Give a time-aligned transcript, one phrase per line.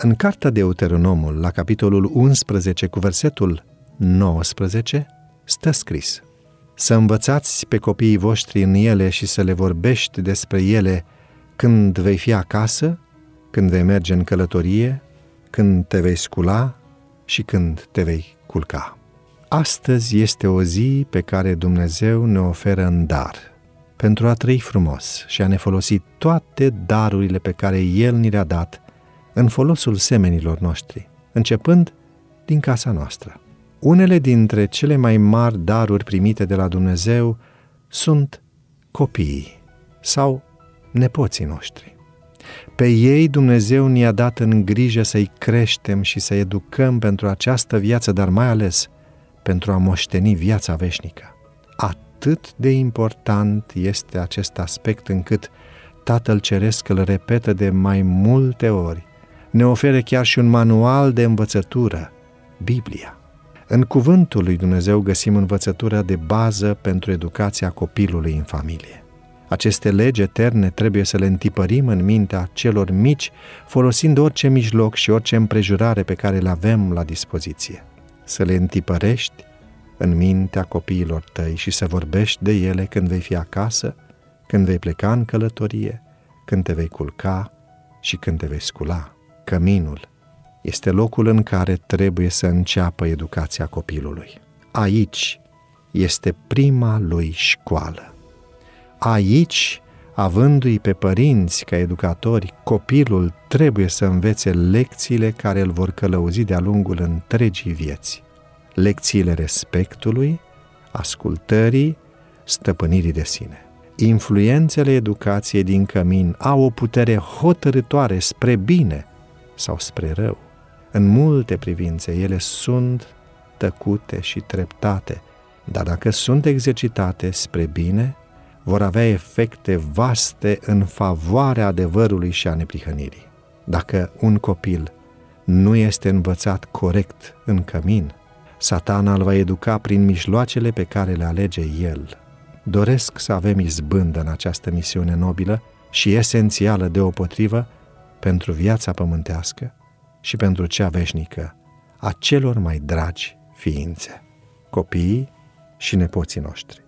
[0.00, 3.64] În cartea Deuteronomul, la capitolul 11, cu versetul
[3.96, 5.06] 19,
[5.44, 6.22] stă scris
[6.74, 11.04] Să învățați pe copiii voștri în ele și să le vorbești despre ele
[11.56, 12.98] când vei fi acasă,
[13.50, 15.02] când vei merge în călătorie,
[15.50, 16.74] când te vei scula
[17.24, 18.98] și când te vei culca.
[19.48, 23.36] Astăzi este o zi pe care Dumnezeu ne oferă în dar
[23.96, 28.44] pentru a trăi frumos și a ne folosi toate darurile pe care El ni le-a
[28.44, 28.82] dat
[29.32, 31.92] în folosul semenilor noștri, începând
[32.44, 33.40] din casa noastră.
[33.78, 37.38] Unele dintre cele mai mari daruri primite de la Dumnezeu
[37.88, 38.42] sunt
[38.90, 39.60] copiii
[40.00, 40.42] sau
[40.90, 41.96] nepoții noștri.
[42.76, 48.12] Pe ei Dumnezeu ne-a dat în grijă să-i creștem și să educăm pentru această viață,
[48.12, 48.88] dar mai ales
[49.42, 51.24] pentru a moșteni viața veșnică.
[51.76, 55.50] Atât de important este acest aspect încât
[56.04, 59.06] Tatăl Ceresc îl repetă de mai multe ori.
[59.58, 62.12] Ne oferă chiar și un manual de învățătură,
[62.64, 63.18] Biblia.
[63.66, 69.04] În cuvântul lui Dumnezeu găsim învățătura de bază pentru educația copilului în familie.
[69.48, 73.30] Aceste legi eterne trebuie să le întipărim în mintea celor mici,
[73.66, 77.84] folosind orice mijloc și orice împrejurare pe care le avem la dispoziție.
[78.24, 79.44] Să le întipărești
[79.96, 83.94] în mintea copiilor tăi și să vorbești de ele când vei fi acasă,
[84.46, 86.02] când vei pleca în călătorie,
[86.44, 87.52] când te vei culca
[88.00, 89.12] și când te vei scula.
[89.48, 90.08] Căminul
[90.62, 94.40] este locul în care trebuie să înceapă educația copilului.
[94.72, 95.40] Aici
[95.90, 98.14] este prima lui școală.
[98.98, 99.80] Aici,
[100.14, 106.60] avându-i pe părinți ca educatori, copilul trebuie să învețe lecțiile care îl vor călăuzi de-a
[106.60, 108.22] lungul întregii vieți.
[108.74, 110.40] Lecțiile respectului,
[110.92, 111.96] ascultării,
[112.44, 113.66] stăpânirii de sine.
[113.96, 119.06] Influențele educației din cămin au o putere hotărătoare spre bine
[119.58, 120.38] sau spre rău.
[120.90, 123.06] În multe privințe ele sunt
[123.56, 125.22] tăcute și treptate,
[125.64, 128.16] dar dacă sunt exercitate spre bine,
[128.62, 133.26] vor avea efecte vaste în favoarea adevărului și a neprihănirii.
[133.64, 134.92] Dacă un copil
[135.44, 138.12] nu este învățat corect în cămin,
[138.58, 142.18] satana îl va educa prin mijloacele pe care le alege el.
[142.62, 147.66] Doresc să avem izbândă în această misiune nobilă și esențială deopotrivă
[148.20, 149.74] pentru viața pământească
[150.20, 151.56] și pentru cea veșnică
[151.98, 154.22] a celor mai dragi ființe,
[154.70, 155.32] copiii
[155.76, 156.87] și nepoții noștri.